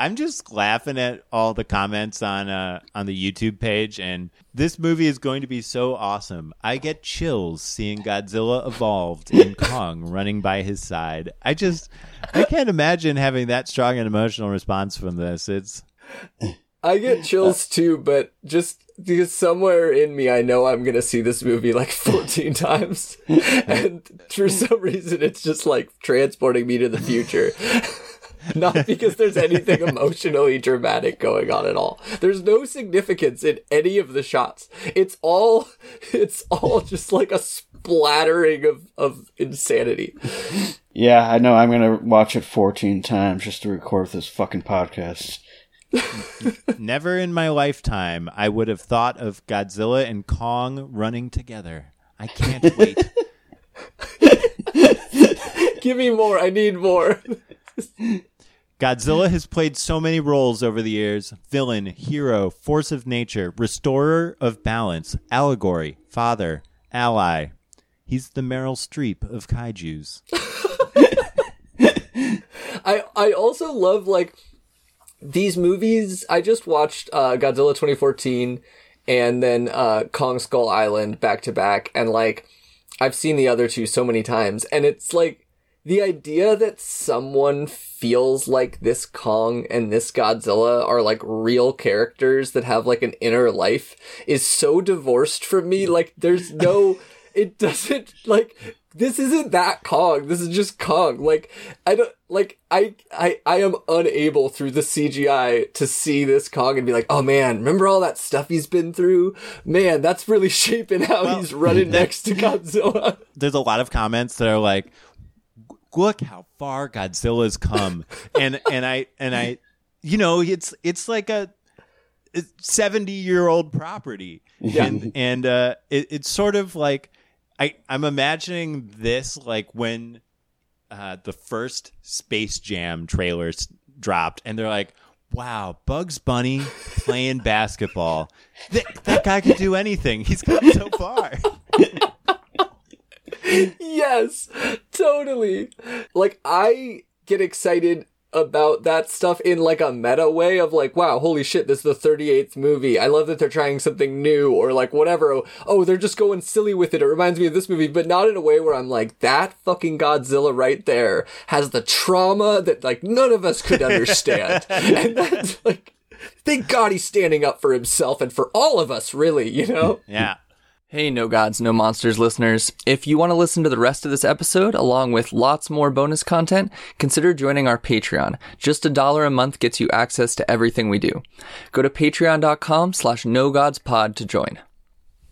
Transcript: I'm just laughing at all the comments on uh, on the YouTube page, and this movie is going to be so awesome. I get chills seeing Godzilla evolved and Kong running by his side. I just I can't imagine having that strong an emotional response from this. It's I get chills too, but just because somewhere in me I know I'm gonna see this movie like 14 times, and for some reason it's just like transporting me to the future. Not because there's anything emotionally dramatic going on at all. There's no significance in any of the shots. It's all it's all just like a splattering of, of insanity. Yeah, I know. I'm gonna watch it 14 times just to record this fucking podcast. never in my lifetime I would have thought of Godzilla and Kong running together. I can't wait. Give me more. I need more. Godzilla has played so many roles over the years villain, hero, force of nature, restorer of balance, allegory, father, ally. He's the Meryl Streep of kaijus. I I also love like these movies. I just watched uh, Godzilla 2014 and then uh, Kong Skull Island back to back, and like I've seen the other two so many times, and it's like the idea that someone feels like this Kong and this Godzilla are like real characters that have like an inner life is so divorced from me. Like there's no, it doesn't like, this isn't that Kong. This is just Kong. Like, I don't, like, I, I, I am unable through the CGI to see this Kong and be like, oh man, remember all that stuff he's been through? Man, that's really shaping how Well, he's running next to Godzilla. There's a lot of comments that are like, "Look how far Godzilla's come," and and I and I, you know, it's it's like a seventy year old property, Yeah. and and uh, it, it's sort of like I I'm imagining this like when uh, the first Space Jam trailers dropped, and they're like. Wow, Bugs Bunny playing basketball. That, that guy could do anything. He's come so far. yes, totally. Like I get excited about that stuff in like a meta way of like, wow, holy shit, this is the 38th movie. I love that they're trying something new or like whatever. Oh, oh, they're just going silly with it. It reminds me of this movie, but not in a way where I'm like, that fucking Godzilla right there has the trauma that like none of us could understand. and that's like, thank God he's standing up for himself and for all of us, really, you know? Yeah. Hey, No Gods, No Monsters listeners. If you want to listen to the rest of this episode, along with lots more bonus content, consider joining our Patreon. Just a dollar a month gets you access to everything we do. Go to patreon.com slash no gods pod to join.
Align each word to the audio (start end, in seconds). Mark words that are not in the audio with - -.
I'm 0.00 0.16
just 0.16 0.50
laughing 0.50 0.96
at 0.96 1.24
all 1.30 1.52
the 1.52 1.62
comments 1.62 2.22
on 2.22 2.48
uh, 2.48 2.80
on 2.94 3.04
the 3.04 3.32
YouTube 3.32 3.60
page, 3.60 4.00
and 4.00 4.30
this 4.54 4.78
movie 4.78 5.06
is 5.06 5.18
going 5.18 5.42
to 5.42 5.46
be 5.46 5.60
so 5.60 5.94
awesome. 5.94 6.54
I 6.62 6.78
get 6.78 7.02
chills 7.02 7.60
seeing 7.60 8.02
Godzilla 8.02 8.66
evolved 8.66 9.30
and 9.30 9.54
Kong 9.58 10.06
running 10.06 10.40
by 10.40 10.62
his 10.62 10.80
side. 10.80 11.32
I 11.42 11.52
just 11.52 11.90
I 12.32 12.44
can't 12.44 12.70
imagine 12.70 13.18
having 13.18 13.48
that 13.48 13.68
strong 13.68 13.98
an 13.98 14.06
emotional 14.06 14.48
response 14.48 14.96
from 14.96 15.16
this. 15.16 15.50
It's 15.50 15.82
I 16.82 16.96
get 16.96 17.22
chills 17.22 17.68
too, 17.68 17.98
but 17.98 18.32
just 18.42 18.82
because 19.04 19.34
somewhere 19.34 19.92
in 19.92 20.16
me 20.16 20.30
I 20.30 20.40
know 20.40 20.64
I'm 20.64 20.82
gonna 20.82 21.02
see 21.02 21.20
this 21.20 21.42
movie 21.42 21.74
like 21.74 21.90
14 21.90 22.54
times, 22.54 23.18
and 23.28 24.22
for 24.30 24.48
some 24.48 24.80
reason 24.80 25.20
it's 25.20 25.42
just 25.42 25.66
like 25.66 25.90
transporting 26.02 26.66
me 26.66 26.78
to 26.78 26.88
the 26.88 26.98
future. 26.98 27.50
Not 28.54 28.86
because 28.86 29.16
there's 29.16 29.36
anything 29.36 29.80
emotionally 29.86 30.58
dramatic 30.58 31.18
going 31.18 31.50
on 31.50 31.66
at 31.66 31.76
all. 31.76 32.00
There's 32.20 32.42
no 32.42 32.64
significance 32.64 33.44
in 33.44 33.60
any 33.70 33.98
of 33.98 34.12
the 34.12 34.22
shots. 34.22 34.68
It's 34.94 35.16
all 35.22 35.68
it's 36.12 36.44
all 36.50 36.80
just 36.80 37.12
like 37.12 37.32
a 37.32 37.38
splattering 37.38 38.64
of, 38.64 38.90
of 38.96 39.30
insanity. 39.36 40.16
Yeah, 40.92 41.28
I 41.30 41.38
know. 41.38 41.54
I'm 41.54 41.70
gonna 41.70 41.96
watch 41.96 42.36
it 42.36 42.44
14 42.44 43.02
times 43.02 43.44
just 43.44 43.62
to 43.62 43.70
record 43.70 44.08
this 44.08 44.26
fucking 44.26 44.62
podcast. 44.62 45.40
never 46.78 47.18
in 47.18 47.32
my 47.32 47.48
lifetime 47.48 48.30
I 48.36 48.48
would 48.48 48.68
have 48.68 48.80
thought 48.80 49.16
of 49.16 49.44
Godzilla 49.48 50.08
and 50.08 50.24
Kong 50.24 50.88
running 50.92 51.30
together. 51.30 51.92
I 52.18 52.28
can't 52.28 52.76
wait. 52.76 52.96
Give 55.80 55.96
me 55.96 56.10
more. 56.10 56.38
I 56.38 56.50
need 56.50 56.76
more. 56.76 57.20
Godzilla 58.80 59.28
has 59.28 59.44
played 59.44 59.76
so 59.76 60.00
many 60.00 60.20
roles 60.20 60.62
over 60.62 60.80
the 60.80 60.90
years 60.90 61.34
villain, 61.50 61.84
hero, 61.84 62.48
force 62.48 62.90
of 62.90 63.06
nature, 63.06 63.52
restorer 63.58 64.38
of 64.40 64.62
balance, 64.62 65.18
allegory, 65.30 65.98
father, 66.08 66.62
ally. 66.90 67.48
He's 68.06 68.30
the 68.30 68.40
Meryl 68.40 68.78
Streep 68.78 69.22
of 69.22 69.48
kaijus. 69.48 70.22
I 72.86 73.04
I 73.14 73.32
also 73.32 73.70
love 73.70 74.08
like 74.08 74.34
these 75.20 75.58
movies. 75.58 76.24
I 76.30 76.40
just 76.40 76.66
watched 76.66 77.10
uh, 77.12 77.36
Godzilla 77.36 77.74
2014 77.74 78.60
and 79.06 79.42
then 79.42 79.68
uh, 79.68 80.04
Kong 80.10 80.38
Skull 80.38 80.70
Island 80.70 81.20
back 81.20 81.42
to 81.42 81.52
back, 81.52 81.90
and 81.94 82.08
like 82.08 82.46
I've 82.98 83.14
seen 83.14 83.36
the 83.36 83.48
other 83.48 83.68
two 83.68 83.84
so 83.84 84.04
many 84.04 84.22
times, 84.22 84.64
and 84.66 84.86
it's 84.86 85.12
like 85.12 85.46
the 85.84 86.02
idea 86.02 86.56
that 86.56 86.80
someone 86.80 87.66
feels 87.66 88.46
like 88.46 88.80
this 88.80 89.06
Kong 89.06 89.66
and 89.70 89.92
this 89.92 90.10
Godzilla 90.10 90.86
are 90.86 91.02
like 91.02 91.20
real 91.22 91.72
characters 91.72 92.52
that 92.52 92.64
have 92.64 92.86
like 92.86 93.02
an 93.02 93.12
inner 93.14 93.50
life 93.50 93.96
is 94.26 94.46
so 94.46 94.80
divorced 94.80 95.44
from 95.44 95.68
me. 95.68 95.86
Like 95.86 96.12
there's 96.18 96.52
no, 96.52 96.98
it 97.34 97.58
doesn't 97.58 98.14
like, 98.26 98.56
this 98.94 99.18
isn't 99.20 99.52
that 99.52 99.84
Kong. 99.84 100.26
This 100.26 100.40
is 100.40 100.48
just 100.48 100.78
Kong. 100.78 101.18
Like, 101.18 101.50
I 101.86 101.94
don't, 101.94 102.12
like, 102.28 102.58
I, 102.70 102.94
I, 103.12 103.40
I 103.46 103.60
am 103.62 103.76
unable 103.88 104.48
through 104.48 104.72
the 104.72 104.80
CGI 104.80 105.72
to 105.74 105.86
see 105.86 106.24
this 106.24 106.48
Kong 106.48 106.76
and 106.76 106.86
be 106.86 106.92
like, 106.92 107.06
oh 107.08 107.22
man, 107.22 107.58
remember 107.58 107.86
all 107.86 108.00
that 108.00 108.18
stuff 108.18 108.48
he's 108.48 108.66
been 108.66 108.92
through? 108.92 109.36
Man, 109.64 110.02
that's 110.02 110.28
really 110.28 110.48
shaping 110.50 111.02
how 111.02 111.24
Well, 111.24 111.38
he's 111.38 111.54
running 111.54 111.90
next 111.92 112.22
to 112.22 112.34
Godzilla. 112.34 113.18
There's 113.36 113.54
a 113.54 113.60
lot 113.60 113.80
of 113.80 113.90
comments 113.90 114.36
that 114.36 114.48
are 114.48 114.58
like, 114.58 114.90
"Look 115.96 116.20
how 116.20 116.46
far 116.58 116.88
Godzilla's 116.88 117.56
come," 117.56 118.04
and 118.40 118.60
and 118.70 118.84
I 118.86 119.06
and 119.18 119.34
I, 119.34 119.58
you 120.02 120.18
know, 120.18 120.40
it's 120.40 120.74
it's 120.82 121.08
like 121.08 121.30
a 121.30 121.52
seventy 122.60 123.12
year 123.12 123.48
old 123.48 123.72
property, 123.72 124.42
Yeah. 124.60 124.84
and 124.86 125.12
and 125.14 125.46
uh, 125.46 125.74
it, 125.90 126.06
it's 126.10 126.30
sort 126.30 126.56
of 126.56 126.76
like 126.76 127.10
I 127.58 127.74
I'm 127.88 128.04
imagining 128.04 128.90
this 128.98 129.36
like 129.36 129.74
when 129.74 130.20
uh, 130.90 131.16
the 131.22 131.32
first 131.32 131.92
Space 132.02 132.58
Jam 132.58 133.06
trailers 133.06 133.68
dropped, 133.98 134.42
and 134.44 134.58
they're 134.58 134.68
like. 134.68 134.94
Wow, 135.32 135.78
Bugs 135.86 136.18
Bunny 136.18 136.60
playing 137.04 137.38
basketball. 137.44 138.32
That, 138.72 139.04
that 139.04 139.22
guy 139.22 139.40
could 139.40 139.58
do 139.58 139.76
anything. 139.76 140.22
He's 140.24 140.42
come 140.42 140.72
so 140.72 140.88
far. 140.88 141.30
yes, 143.44 144.48
totally. 145.00 145.70
Like 146.14 146.40
I 146.44 147.04
get 147.26 147.40
excited 147.40 148.06
about 148.32 148.84
that 148.84 149.10
stuff 149.10 149.40
in 149.40 149.58
like 149.58 149.80
a 149.80 149.92
meta 149.92 150.30
way 150.30 150.58
of 150.58 150.72
like, 150.72 150.94
wow, 150.94 151.18
holy 151.18 151.42
shit, 151.42 151.66
this 151.66 151.84
is 151.84 152.00
the 152.00 152.08
38th 152.08 152.56
movie. 152.56 152.98
I 152.98 153.06
love 153.06 153.26
that 153.26 153.38
they're 153.38 153.48
trying 153.48 153.78
something 153.78 154.22
new 154.22 154.52
or 154.52 154.72
like 154.72 154.92
whatever. 154.92 155.32
Oh, 155.32 155.44
oh, 155.66 155.84
they're 155.84 155.96
just 155.96 156.16
going 156.16 156.40
silly 156.40 156.74
with 156.74 156.94
it. 156.94 157.02
It 157.02 157.06
reminds 157.06 157.40
me 157.40 157.46
of 157.46 157.54
this 157.54 157.68
movie, 157.68 157.88
but 157.88 158.06
not 158.06 158.28
in 158.28 158.36
a 158.36 158.40
way 158.40 158.60
where 158.60 158.74
I'm 158.74 158.88
like, 158.88 159.18
that 159.18 159.54
fucking 159.64 159.98
Godzilla 159.98 160.56
right 160.56 160.84
there 160.86 161.26
has 161.48 161.70
the 161.70 161.82
trauma 161.82 162.62
that 162.62 162.84
like 162.84 163.02
none 163.02 163.32
of 163.32 163.44
us 163.44 163.62
could 163.62 163.82
understand. 163.82 164.64
and 164.70 165.16
that's 165.16 165.64
like, 165.64 165.94
thank 166.44 166.68
God 166.68 166.92
he's 166.92 167.04
standing 167.04 167.44
up 167.44 167.60
for 167.60 167.72
himself 167.72 168.20
and 168.20 168.32
for 168.32 168.50
all 168.54 168.78
of 168.78 168.90
us, 168.90 169.12
really, 169.12 169.48
you 169.50 169.66
know? 169.66 170.00
Yeah. 170.06 170.36
Hey, 170.92 171.08
No 171.08 171.28
Gods, 171.28 171.60
No 171.60 171.72
Monsters 171.72 172.18
listeners. 172.18 172.72
If 172.84 173.06
you 173.06 173.16
want 173.16 173.30
to 173.30 173.36
listen 173.36 173.62
to 173.62 173.68
the 173.68 173.78
rest 173.78 174.04
of 174.04 174.10
this 174.10 174.24
episode, 174.24 174.74
along 174.74 175.12
with 175.12 175.32
lots 175.32 175.70
more 175.70 175.88
bonus 175.88 176.24
content, 176.24 176.72
consider 176.98 177.32
joining 177.32 177.68
our 177.68 177.78
Patreon. 177.78 178.36
Just 178.58 178.84
a 178.84 178.90
dollar 178.90 179.24
a 179.24 179.30
month 179.30 179.60
gets 179.60 179.78
you 179.78 179.88
access 179.92 180.34
to 180.34 180.50
everything 180.50 180.88
we 180.88 180.98
do. 180.98 181.22
Go 181.70 181.82
to 181.82 181.88
patreon.com 181.88 182.92
slash 182.92 183.24
no 183.24 183.50
gods 183.52 183.78
pod 183.78 184.16
to 184.16 184.26
join. 184.26 184.58